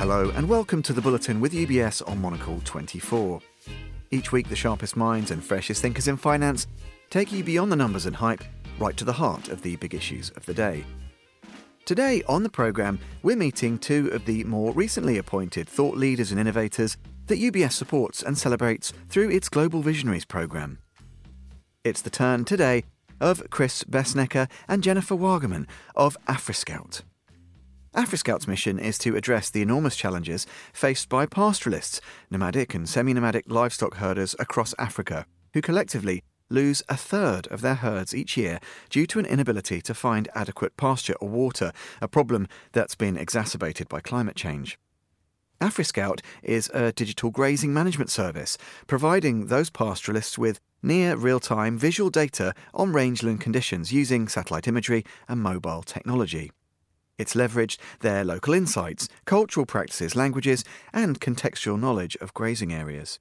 [0.00, 3.38] Hello, and welcome to the Bulletin with UBS on Monocle 24.
[4.10, 6.66] Each week, the sharpest minds and freshest thinkers in finance
[7.10, 8.42] take you beyond the numbers and hype,
[8.78, 10.86] right to the heart of the big issues of the day.
[11.84, 16.40] Today on the programme, we're meeting two of the more recently appointed thought leaders and
[16.40, 20.78] innovators that UBS supports and celebrates through its Global Visionaries programme.
[21.84, 22.84] It's the turn today
[23.20, 27.02] of Chris Bessenecker and Jennifer Waugaman of AfriScout.
[27.94, 32.00] AfriScout's mission is to address the enormous challenges faced by pastoralists,
[32.30, 37.74] nomadic and semi nomadic livestock herders across Africa, who collectively lose a third of their
[37.74, 42.46] herds each year due to an inability to find adequate pasture or water, a problem
[42.70, 44.78] that's been exacerbated by climate change.
[45.60, 52.08] AfriScout is a digital grazing management service, providing those pastoralists with near real time visual
[52.08, 56.52] data on rangeland conditions using satellite imagery and mobile technology.
[57.20, 63.18] It's leveraged their local insights, cultural practices, languages, and contextual knowledge of grazing areas.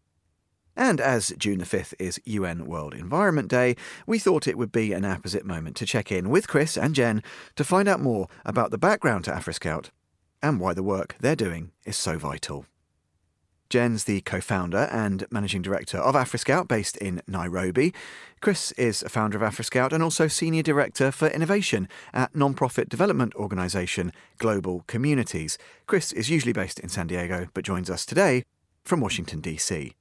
[0.74, 3.76] And as June the 5th is UN World Environment Day,
[4.08, 7.22] we thought it would be an apposite moment to check in with Chris and Jen
[7.58, 9.90] to find out more about the background to AfriScout
[10.42, 12.66] and why the work they're doing is so vital.
[13.70, 17.94] Jen's the co founder and managing director of AfriScout based in Nairobi.
[18.42, 23.36] Chris is a founder of AfriScout and also senior director for innovation at non-profit development
[23.36, 25.58] organisation Global Communities.
[25.88, 28.44] Chris is usually based in San Diego but joins us today
[28.84, 29.94] from Washington, D.C.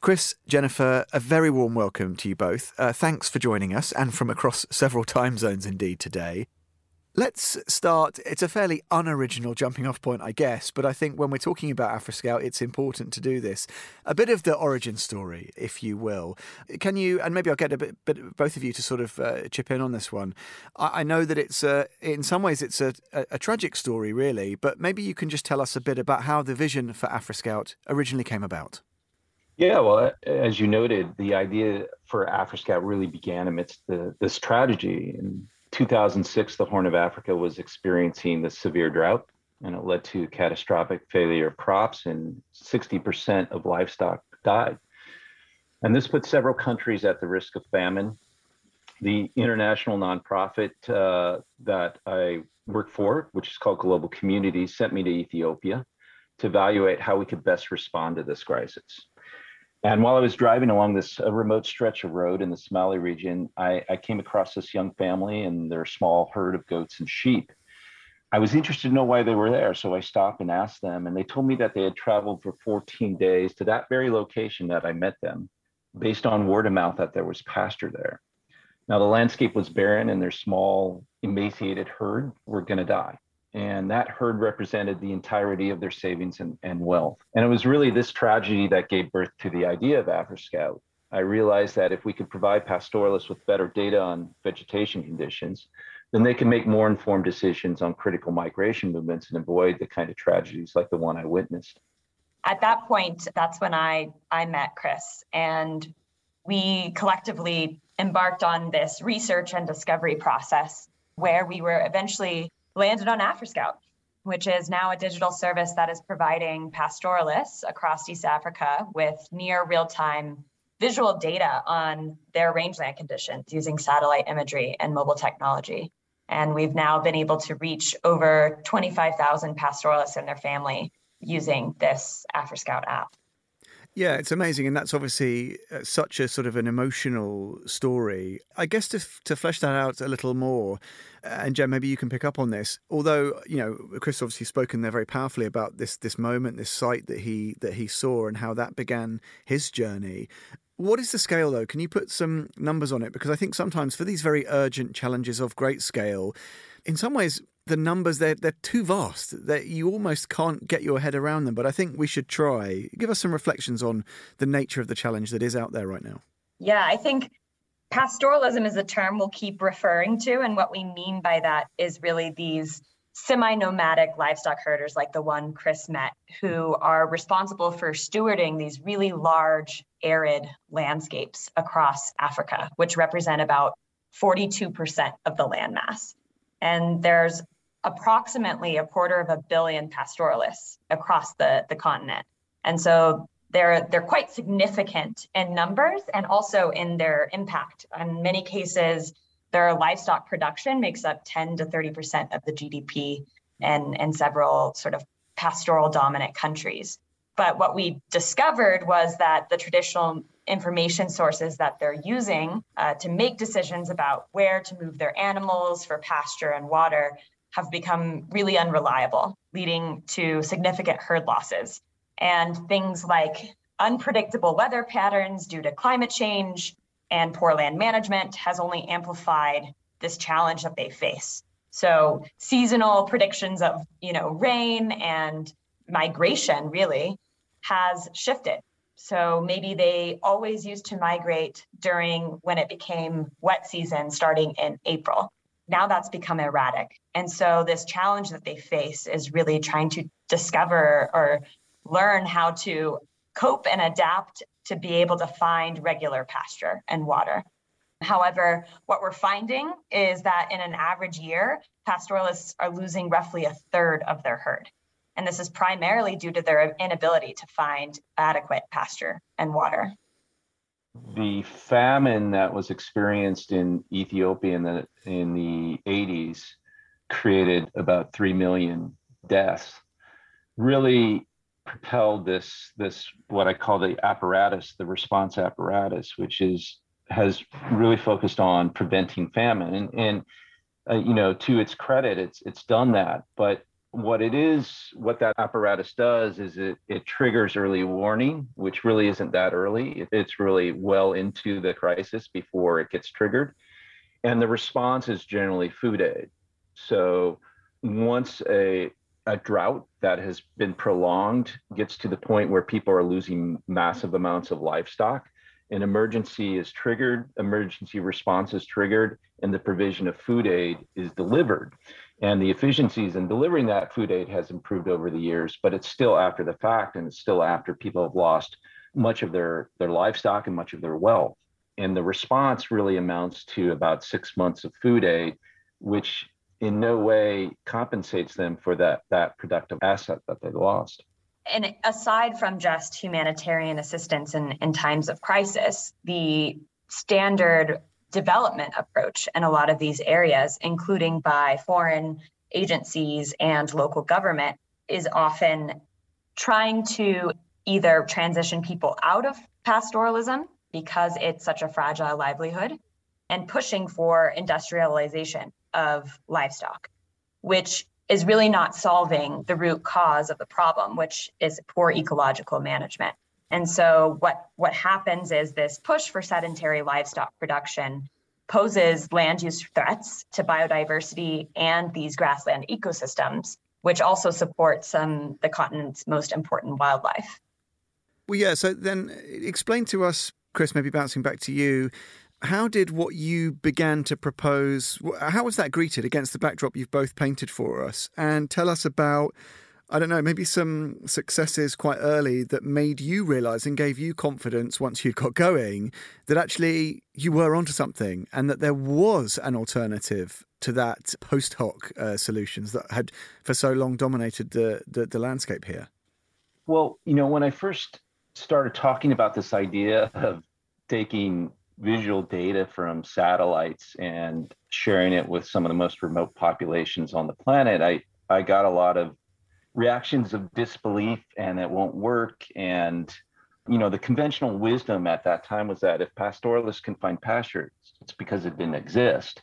[0.00, 2.74] Chris, Jennifer, a very warm welcome to you both.
[2.78, 6.46] Uh, thanks for joining us and from across several time zones indeed today.
[7.18, 8.18] Let's start.
[8.26, 11.70] It's a fairly unoriginal jumping off point, I guess, but I think when we're talking
[11.70, 13.66] about AfriScout, it's important to do this.
[14.04, 16.36] A bit of the origin story, if you will.
[16.78, 19.18] Can you, and maybe I'll get a bit, bit both of you to sort of
[19.18, 20.34] uh, chip in on this one.
[20.76, 24.12] I, I know that it's, a, in some ways, it's a, a, a tragic story,
[24.12, 27.06] really, but maybe you can just tell us a bit about how the vision for
[27.06, 28.82] AfriScout originally came about.
[29.56, 35.14] Yeah, well, as you noted, the idea for AfriScout really began amidst the, this tragedy.
[35.18, 39.26] And 2006, the Horn of Africa was experiencing the severe drought,
[39.62, 44.78] and it led to catastrophic failure of crops, and 60% of livestock died.
[45.82, 48.18] And this put several countries at the risk of famine.
[49.00, 55.02] The international nonprofit uh, that I work for, which is called Global Communities, sent me
[55.02, 55.84] to Ethiopia
[56.38, 59.06] to evaluate how we could best respond to this crisis.
[59.82, 62.98] And while I was driving along this uh, remote stretch of road in the Somali
[62.98, 67.08] region, I, I came across this young family and their small herd of goats and
[67.08, 67.52] sheep.
[68.32, 71.06] I was interested to know why they were there, so I stopped and asked them,
[71.06, 74.66] and they told me that they had traveled for 14 days to that very location
[74.68, 75.48] that I met them,
[75.96, 78.20] based on word of mouth that there was pasture there.
[78.88, 83.18] Now, the landscape was barren, and their small, emaciated herd were going to die
[83.56, 87.16] and that herd represented the entirety of their savings and, and wealth.
[87.34, 90.80] And it was really this tragedy that gave birth to the idea of AfriScout.
[91.10, 95.68] I realized that if we could provide pastoralists with better data on vegetation conditions,
[96.12, 100.10] then they can make more informed decisions on critical migration movements and avoid the kind
[100.10, 101.80] of tragedies like the one I witnessed.
[102.44, 105.94] At that point, that's when I, I met Chris, and
[106.44, 113.20] we collectively embarked on this research and discovery process where we were eventually landed on
[113.20, 113.74] AfriScout,
[114.22, 119.64] which is now a digital service that is providing pastoralists across East Africa with near
[119.64, 120.44] real time
[120.78, 125.90] visual data on their rangeland conditions using satellite imagery and mobile technology.
[126.28, 132.26] And we've now been able to reach over 25,000 pastoralists and their family using this
[132.34, 133.16] AfriScout app.
[133.96, 138.40] Yeah, it's amazing, and that's obviously uh, such a sort of an emotional story.
[138.54, 140.78] I guess to to flesh that out a little more,
[141.24, 142.78] uh, and Jen, maybe you can pick up on this.
[142.90, 147.06] Although you know, Chris obviously spoken there very powerfully about this this moment, this sight
[147.06, 150.28] that he that he saw, and how that began his journey.
[150.76, 151.64] What is the scale, though?
[151.64, 153.14] Can you put some numbers on it?
[153.14, 156.36] Because I think sometimes for these very urgent challenges of great scale,
[156.84, 161.00] in some ways the numbers they're they're too vast that you almost can't get your
[161.00, 161.54] head around them.
[161.54, 162.88] But I think we should try.
[162.96, 164.04] Give us some reflections on
[164.38, 166.22] the nature of the challenge that is out there right now.
[166.58, 167.30] Yeah, I think
[167.92, 172.00] pastoralism is a term we'll keep referring to, and what we mean by that is
[172.02, 172.80] really these
[173.14, 176.12] semi-nomadic livestock herders like the one Chris met
[176.42, 183.72] who are responsible for stewarding these really large arid landscapes across Africa which represent about
[184.22, 186.14] 42% of the landmass
[186.60, 187.42] and there's
[187.86, 192.26] approximately a quarter of a billion pastoralists across the, the continent.
[192.64, 197.86] And so they're they're quite significant in numbers and also in their impact.
[197.98, 199.14] In many cases,
[199.52, 203.24] their livestock production makes up 10 to 30% of the GDP
[203.60, 205.04] and, in several sort of
[205.36, 206.98] pastoral dominant countries.
[207.36, 213.08] But what we discovered was that the traditional information sources that they're using uh, to
[213.08, 217.16] make decisions about where to move their animals for pasture and water
[217.56, 221.80] have become really unreliable, leading to significant herd losses.
[222.18, 226.76] And things like unpredictable weather patterns due to climate change
[227.10, 231.42] and poor land management has only amplified this challenge that they face.
[231.70, 235.50] So seasonal predictions of, you know, rain and
[235.88, 237.16] migration really
[237.62, 238.60] has shifted.
[238.96, 244.78] So maybe they always used to migrate during when it became wet season starting in
[244.84, 245.32] April.
[245.68, 246.98] Now that's become erratic.
[247.14, 251.40] And so this challenge that they face is really trying to discover or
[251.84, 252.98] learn how to
[253.34, 257.44] cope and adapt to be able to find regular pasture and water.
[258.02, 263.54] However, what we're finding is that in an average year, pastoralists are losing roughly a
[263.72, 264.70] third of their herd.
[265.16, 269.92] And this is primarily due to their inability to find adequate pasture and water.
[271.14, 276.44] The famine that was experienced in Ethiopia in the, in the 80s
[277.08, 279.72] created about 3 million deaths.
[280.56, 281.26] Really
[281.64, 286.78] propelled this this what I call the apparatus, the response apparatus, which is
[287.10, 289.74] has really focused on preventing famine.
[289.74, 290.22] And, and
[290.88, 293.24] uh, you know, to its credit, it's it's done that.
[293.36, 293.62] But
[293.96, 299.08] what it is, what that apparatus does is it it triggers early warning, which really
[299.08, 300.06] isn't that early.
[300.12, 303.54] It's really well into the crisis before it gets triggered.
[304.22, 306.28] And the response is generally food aid.
[306.74, 307.38] So
[307.82, 308.90] once a
[309.26, 314.14] a drought that has been prolonged gets to the point where people are losing massive
[314.14, 315.24] amounts of livestock,
[315.70, 321.10] an emergency is triggered, emergency response is triggered, and the provision of food aid is
[321.12, 321.72] delivered.
[322.22, 325.88] And the efficiencies in delivering that food aid has improved over the years, but it's
[325.88, 328.56] still after the fact and it's still after people have lost
[328.94, 331.36] much of their, their livestock and much of their wealth.
[331.76, 335.36] And the response really amounts to about six months of food aid,
[335.78, 336.26] which
[336.60, 341.04] in no way compensates them for that that productive asset that they lost.
[341.52, 349.28] And aside from just humanitarian assistance in, in times of crisis, the standard development approach
[349.34, 352.20] in a lot of these areas, including by foreign
[352.52, 354.58] agencies and local government,
[354.88, 355.80] is often
[356.36, 357.32] trying to
[357.64, 362.78] either transition people out of pastoralism because it's such a fragile livelihood
[363.28, 366.88] and pushing for industrialization of livestock,
[367.40, 372.60] which is really not solving the root cause of the problem, which is poor ecological
[372.60, 373.14] management.
[373.50, 378.08] And so what, what happens is this push for sedentary livestock production
[378.48, 385.48] poses land use threats to biodiversity and these grassland ecosystems, which also support some the
[385.48, 387.40] continent's most important wildlife.
[388.28, 388.54] Well, yeah.
[388.54, 390.74] So then, explain to us, Chris.
[390.74, 391.90] Maybe bouncing back to you,
[392.42, 396.90] how did what you began to propose, how was that greeted against the backdrop you've
[396.90, 398.10] both painted for us?
[398.16, 399.34] And tell us about,
[399.88, 404.14] I don't know, maybe some successes quite early that made you realize and gave you
[404.14, 405.92] confidence once you'd got going
[406.26, 411.54] that actually you were onto something and that there was an alternative to that post
[411.54, 413.12] hoc uh, solutions that had
[413.44, 415.88] for so long dominated the, the, the landscape here.
[416.66, 418.00] Well, you know, when I first
[418.34, 420.42] started talking about this idea of
[420.88, 427.14] taking visual data from satellites and sharing it with some of the most remote populations
[427.14, 429.16] on the planet, I, I got a lot of
[429.76, 432.44] reactions of disbelief and it won't work.
[432.56, 433.14] And,
[433.68, 437.70] you know, the conventional wisdom at that time was that if pastoralists can find pasture,
[438.00, 439.42] it's because it didn't exist.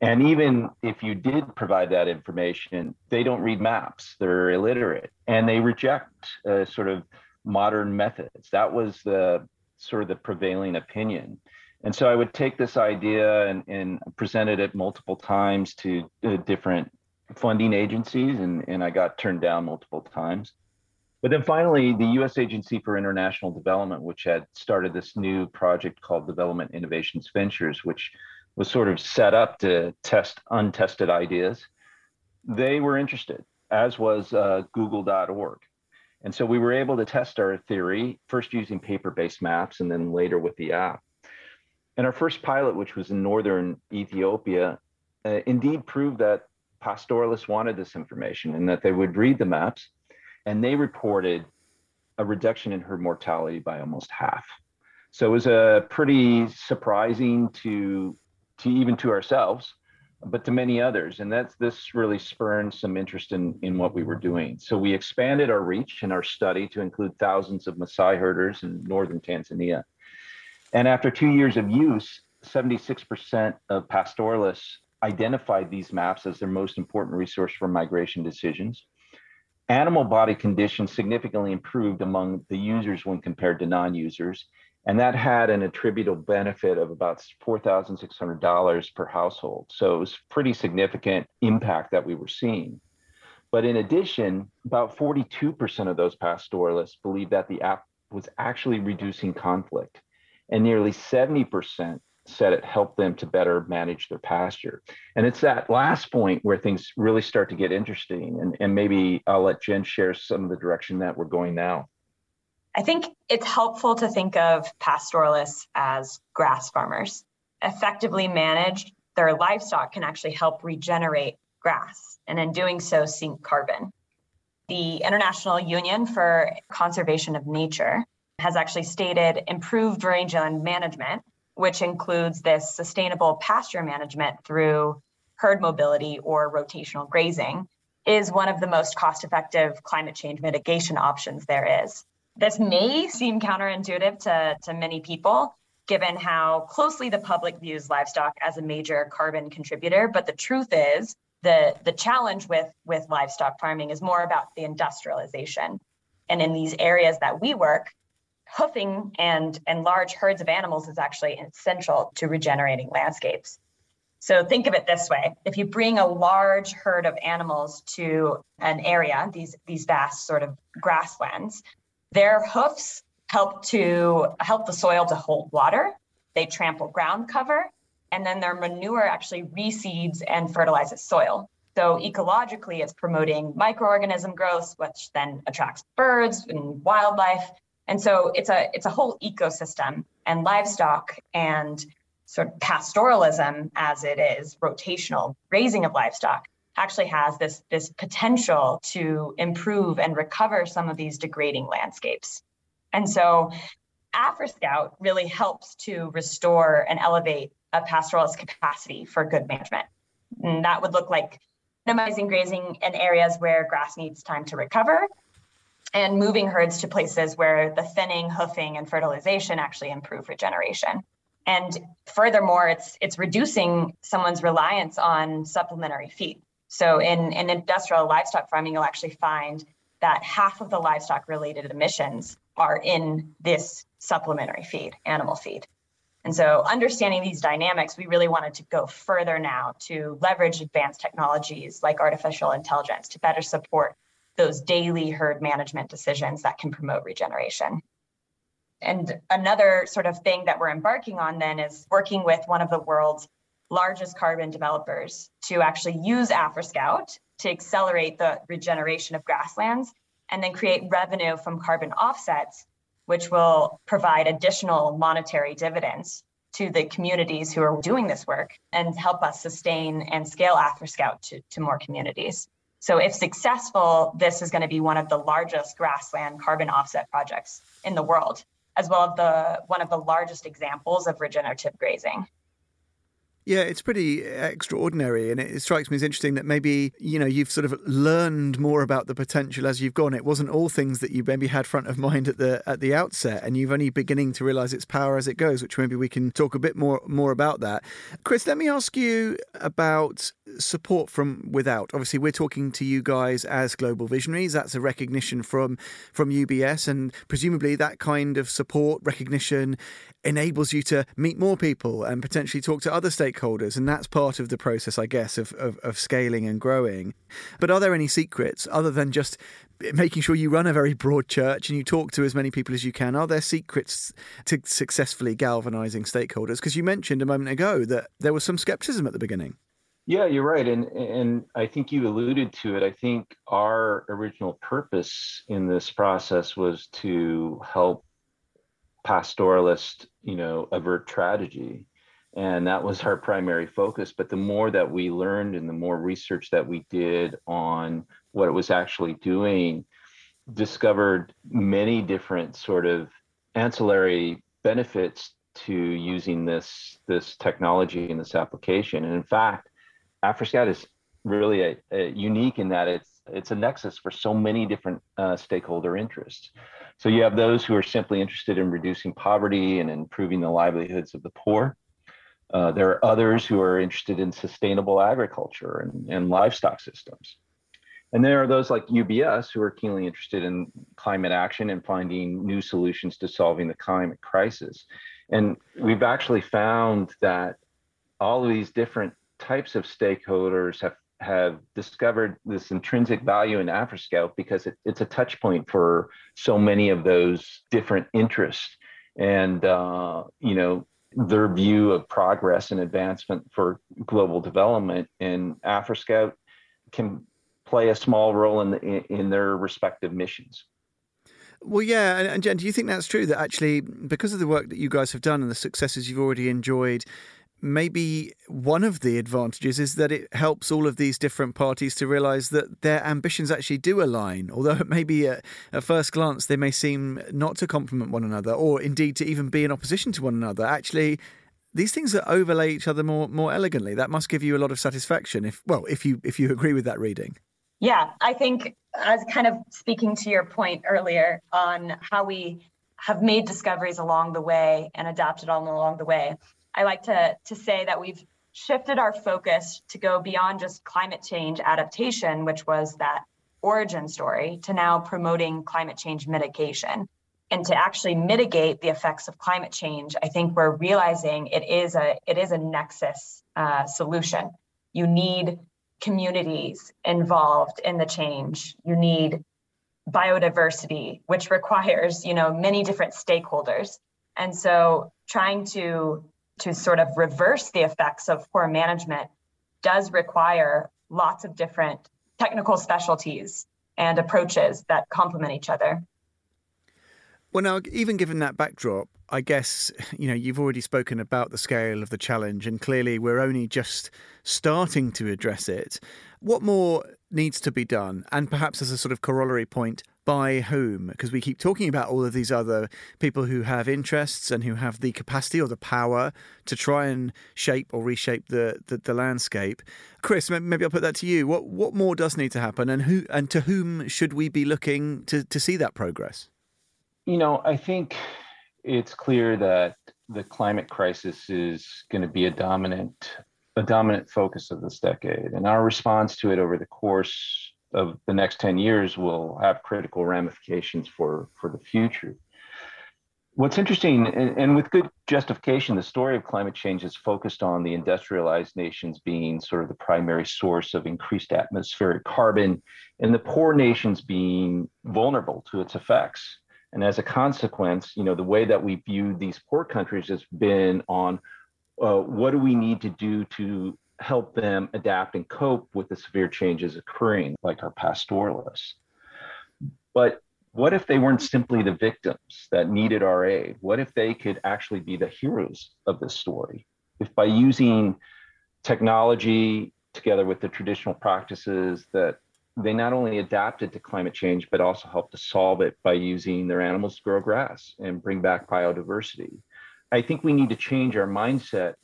[0.00, 5.48] And even if you did provide that information, they don't read maps, they're illiterate, and
[5.48, 6.14] they reject
[6.48, 7.02] uh, sort of
[7.44, 8.48] modern methods.
[8.52, 9.46] That was the
[9.76, 11.40] sort of the prevailing opinion.
[11.84, 16.36] And so I would take this idea and, and presented it multiple times to uh,
[16.38, 16.90] different
[17.34, 20.52] funding agencies, and, and I got turned down multiple times.
[21.20, 26.00] But then finally, the US Agency for International Development, which had started this new project
[26.00, 28.12] called Development Innovations Ventures, which
[28.56, 31.66] was sort of set up to test untested ideas,
[32.44, 35.58] they were interested, as was uh, Google.org.
[36.22, 39.90] And so we were able to test our theory, first using paper based maps and
[39.90, 41.02] then later with the app.
[41.96, 44.78] And our first pilot, which was in northern Ethiopia,
[45.24, 46.42] uh, indeed proved that
[46.80, 49.88] pastoralists wanted this information and that they would read the maps.
[50.46, 51.44] And they reported
[52.16, 54.46] a reduction in herd mortality by almost half.
[55.10, 58.16] So it was a uh, pretty surprising to,
[58.58, 59.74] to even to ourselves
[60.24, 61.20] but to many others.
[61.20, 64.58] And that's this really spurred some interest in, in what we were doing.
[64.58, 68.82] So we expanded our reach in our study to include thousands of Maasai herders in
[68.84, 69.84] northern Tanzania.
[70.72, 76.78] And after two years of use, 76% of pastoralists identified these maps as their most
[76.78, 78.86] important resource for migration decisions.
[79.68, 84.46] Animal body condition significantly improved among the users when compared to non users.
[84.86, 89.66] And that had an attributable benefit of about $4,600 per household.
[89.70, 92.80] So it was pretty significant impact that we were seeing.
[93.52, 99.34] But in addition, about 42% of those pastoralists believe that the app was actually reducing
[99.34, 100.00] conflict.
[100.50, 104.82] And nearly 70% said it helped them to better manage their pasture.
[105.16, 108.38] And it's that last point where things really start to get interesting.
[108.40, 111.88] And, and maybe I'll let Jen share some of the direction that we're going now.
[112.76, 117.24] I think it's helpful to think of pastoralists as grass farmers.
[117.62, 123.92] Effectively managed, their livestock can actually help regenerate grass, and in doing so, sink carbon.
[124.68, 128.04] The International Union for Conservation of Nature
[128.38, 131.22] has actually stated improved range rangeland management,
[131.58, 135.02] which includes this sustainable pasture management through
[135.34, 137.66] herd mobility or rotational grazing,
[138.06, 142.04] is one of the most cost effective climate change mitigation options there is.
[142.36, 145.52] This may seem counterintuitive to, to many people,
[145.88, 150.06] given how closely the public views livestock as a major carbon contributor.
[150.06, 154.62] But the truth is, the, the challenge with, with livestock farming is more about the
[154.62, 155.80] industrialization.
[156.28, 157.88] And in these areas that we work,
[158.56, 163.58] hoofing and, and large herds of animals is actually essential to regenerating landscapes.
[164.20, 165.34] So think of it this way.
[165.44, 170.42] If you bring a large herd of animals to an area, these, these vast sort
[170.42, 171.62] of grasslands,
[172.12, 175.92] their hoofs help to help the soil to hold water.
[176.34, 177.70] They trample ground cover,
[178.10, 181.48] and then their manure actually reseeds and fertilizes soil.
[181.76, 187.48] So ecologically, it's promoting microorganism growth, which then attracts birds and wildlife.
[187.88, 190.04] And so it's a it's a whole ecosystem.
[190.26, 191.84] And livestock and
[192.26, 198.80] sort of pastoralism, as it is rotational grazing of livestock, actually has this, this potential
[198.82, 202.42] to improve and recover some of these degrading landscapes.
[202.92, 203.50] And so
[204.14, 209.86] AfriScout really helps to restore and elevate a pastoralist capacity for good management.
[210.42, 211.40] And that would look like
[211.86, 215.08] minimizing grazing in areas where grass needs time to recover
[215.94, 221.02] and moving herds to places where the thinning, hoofing, and fertilization actually improve regeneration.
[221.46, 226.42] And furthermore, it's it's reducing someone's reliance on supplementary feed.
[226.68, 229.64] So in, in industrial livestock farming, you'll actually find
[230.00, 235.66] that half of the livestock related emissions are in this supplementary feed, animal feed.
[236.24, 241.00] And so understanding these dynamics, we really wanted to go further now to leverage advanced
[241.00, 243.96] technologies like artificial intelligence to better support
[244.38, 247.82] those daily herd management decisions that can promote regeneration.
[248.80, 252.70] And another sort of thing that we're embarking on then is working with one of
[252.70, 253.28] the world's
[253.70, 259.92] largest carbon developers to actually use AfriScout to accelerate the regeneration of grasslands
[260.30, 262.64] and then create revenue from carbon offsets,
[263.06, 266.22] which will provide additional monetary dividends
[266.54, 271.20] to the communities who are doing this work and help us sustain and scale AfriScout
[271.20, 272.48] to, to more communities.
[272.80, 277.10] So if successful, this is going to be one of the largest grassland carbon offset
[277.10, 278.44] projects in the world,
[278.76, 282.26] as well as the one of the largest examples of regenerative grazing.
[283.48, 287.24] Yeah, it's pretty uh, extraordinary, and it strikes me as interesting that maybe you know
[287.24, 290.12] you've sort of learned more about the potential as you've gone.
[290.12, 292.94] It wasn't all things that you maybe had front of mind at the at the
[292.94, 295.62] outset, and you've only beginning to realise its power as it goes.
[295.62, 297.84] Which maybe we can talk a bit more more about that.
[298.22, 301.92] Chris, let me ask you about support from without.
[301.94, 304.52] Obviously, we're talking to you guys as global visionaries.
[304.52, 305.78] That's a recognition from
[306.12, 309.78] from UBS, and presumably that kind of support recognition
[310.22, 313.37] enables you to meet more people and potentially talk to other stakeholders.
[313.42, 317.14] And that's part of the process, I guess, of, of, of scaling and growing.
[317.60, 319.36] But are there any secrets other than just
[319.92, 322.74] making sure you run a very broad church and you talk to as many people
[322.74, 323.14] as you can?
[323.14, 324.12] Are there secrets
[324.46, 326.56] to successfully galvanizing stakeholders?
[326.56, 329.56] Because you mentioned a moment ago that there was some skepticism at the beginning.
[330.06, 332.82] Yeah, you're right, and and I think you alluded to it.
[332.82, 338.06] I think our original purpose in this process was to help
[339.06, 341.84] pastoralist, you know, avert tragedy.
[342.36, 344.12] And that was our primary focus.
[344.12, 348.48] But the more that we learned and the more research that we did on what
[348.48, 349.84] it was actually doing,
[350.52, 353.08] discovered many different sort of
[353.54, 359.04] ancillary benefits to using this this technology and this application.
[359.04, 359.68] And in fact,
[360.24, 360.86] AfriScout is
[361.24, 365.36] really a, a unique in that it's it's a nexus for so many different uh,
[365.36, 366.50] stakeholder interests.
[366.98, 371.14] So you have those who are simply interested in reducing poverty and improving the livelihoods
[371.14, 371.76] of the poor.
[372.52, 377.36] Uh, there are others who are interested in sustainable agriculture and, and livestock systems.
[378.12, 382.46] And there are those like UBS who are keenly interested in climate action and finding
[382.46, 384.86] new solutions to solving the climate crisis.
[385.30, 387.56] And we've actually found that
[388.18, 394.32] all of these different types of stakeholders have have discovered this intrinsic value in AfriScout
[394.36, 398.76] because it, it's a touch point for so many of those different interests.
[399.18, 400.86] And, uh, you know,
[401.26, 406.32] their view of progress and advancement for global development and AfriScout
[406.92, 407.26] can
[407.66, 410.64] play a small role in, the, in their respective missions.
[411.60, 413.26] Well, yeah, and, and Jen, do you think that's true?
[413.26, 416.20] That actually, because of the work that you guys have done and the successes you've
[416.20, 417.04] already enjoyed,
[417.60, 422.06] maybe one of the advantages is that it helps all of these different parties to
[422.06, 424.50] realize that their ambitions actually do align.
[424.54, 428.80] Although maybe at, at first glance they may seem not to complement one another, or
[428.80, 430.64] indeed to even be in opposition to one another.
[430.64, 431.18] Actually,
[431.74, 433.94] these things that overlay each other more more elegantly.
[433.94, 435.44] That must give you a lot of satisfaction.
[435.44, 437.36] If well, if you if you agree with that reading.
[437.80, 442.60] Yeah, I think as kind of speaking to your point earlier on how we
[442.96, 446.34] have made discoveries along the way and adapted all along the way.
[446.78, 451.24] I like to, to say that we've shifted our focus to go beyond just climate
[451.28, 453.24] change adaptation, which was that
[453.60, 457.08] origin story, to now promoting climate change mitigation.
[457.50, 461.96] And to actually mitigate the effects of climate change, I think we're realizing it is
[461.96, 464.50] a it is a nexus uh, solution.
[464.92, 465.58] You need
[466.00, 468.76] communities involved in the change.
[468.84, 469.42] You need
[470.08, 473.98] biodiversity, which requires you know many different stakeholders.
[474.36, 476.24] And so, trying to
[476.60, 479.28] to sort of reverse the effects of poor management
[479.82, 482.00] does require lots of different
[482.38, 483.66] technical specialties
[483.96, 486.02] and approaches that complement each other.
[487.52, 491.58] Well, now, even given that backdrop, I guess, you know, you've already spoken about the
[491.58, 494.10] scale of the challenge, and clearly we're only just
[494.42, 495.98] starting to address it.
[496.40, 498.24] What more needs to be done?
[498.32, 501.06] And perhaps as a sort of corollary point, by whom?
[501.06, 504.74] Because we keep talking about all of these other people who have interests and who
[504.74, 506.34] have the capacity or the power
[506.66, 509.80] to try and shape or reshape the, the, the landscape.
[510.20, 511.46] Chris, maybe I'll put that to you.
[511.46, 514.66] What what more does need to happen, and who and to whom should we be
[514.66, 516.50] looking to to see that progress?
[517.24, 518.14] You know, I think
[518.84, 519.96] it's clear that
[520.28, 523.38] the climate crisis is going to be a dominant
[523.76, 528.18] a dominant focus of this decade, and our response to it over the course of
[528.26, 532.36] the next 10 years will have critical ramifications for, for the future.
[533.54, 537.82] What's interesting, and, and, with good justification, the story of climate change is focused on
[537.82, 542.80] the industrialized nations being sort of the primary source of increased atmospheric carbon,
[543.18, 546.60] and the poor nations being vulnerable to its effects.
[546.92, 550.44] And as a consequence, you know, the way that we view these poor countries has
[550.56, 551.40] been on
[552.00, 556.16] uh, what do we need to do to help them adapt and cope with the
[556.16, 558.94] severe changes occurring, like our pastoralists.
[560.14, 560.40] But
[560.72, 563.76] what if they weren't simply the victims that needed our aid?
[563.80, 566.86] What if they could actually be the heroes of this story?
[567.20, 568.16] If by using
[568.82, 572.38] technology together with the traditional practices that
[572.76, 576.68] they not only adapted to climate change, but also helped to solve it by using
[576.68, 579.58] their animals to grow grass and bring back biodiversity.
[580.12, 581.94] I think we need to change our mindset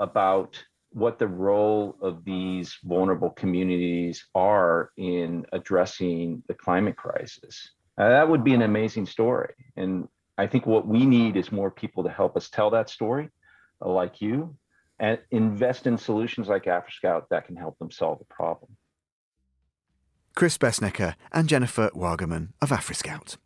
[0.00, 0.62] about
[0.96, 7.72] what the role of these vulnerable communities are in addressing the climate crisis.
[7.98, 9.52] Uh, that would be an amazing story.
[9.76, 13.28] And I think what we need is more people to help us tell that story,
[13.84, 14.56] uh, like you,
[14.98, 18.74] and invest in solutions like AfriScout that can help them solve the problem.
[20.34, 23.36] Chris Bessenecker and Jennifer Waugaman of AfriScout.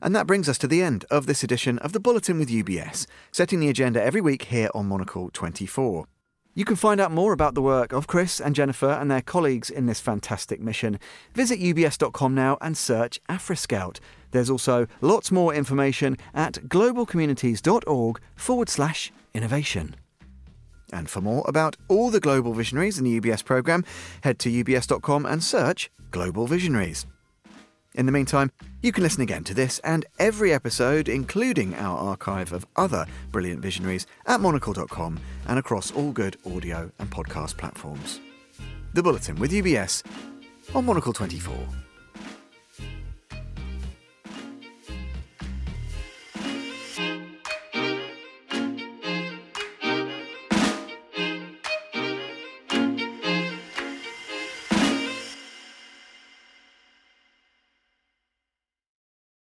[0.00, 3.06] And that brings us to the end of this edition of the Bulletin with UBS,
[3.32, 6.06] setting the agenda every week here on Monocle 24.
[6.54, 9.70] You can find out more about the work of Chris and Jennifer and their colleagues
[9.70, 10.98] in this fantastic mission.
[11.34, 14.00] Visit ubs.com now and search AfriScout.
[14.32, 19.94] There's also lots more information at globalcommunities.org forward slash innovation.
[20.92, 23.84] And for more about all the global visionaries in the UBS programme,
[24.22, 27.06] head to ubs.com and search Global Visionaries.
[27.98, 32.52] In the meantime, you can listen again to this and every episode, including our archive
[32.52, 38.20] of other brilliant visionaries, at monocle.com and across all good audio and podcast platforms.
[38.94, 40.04] The Bulletin with UBS
[40.76, 41.87] on Monocle 24.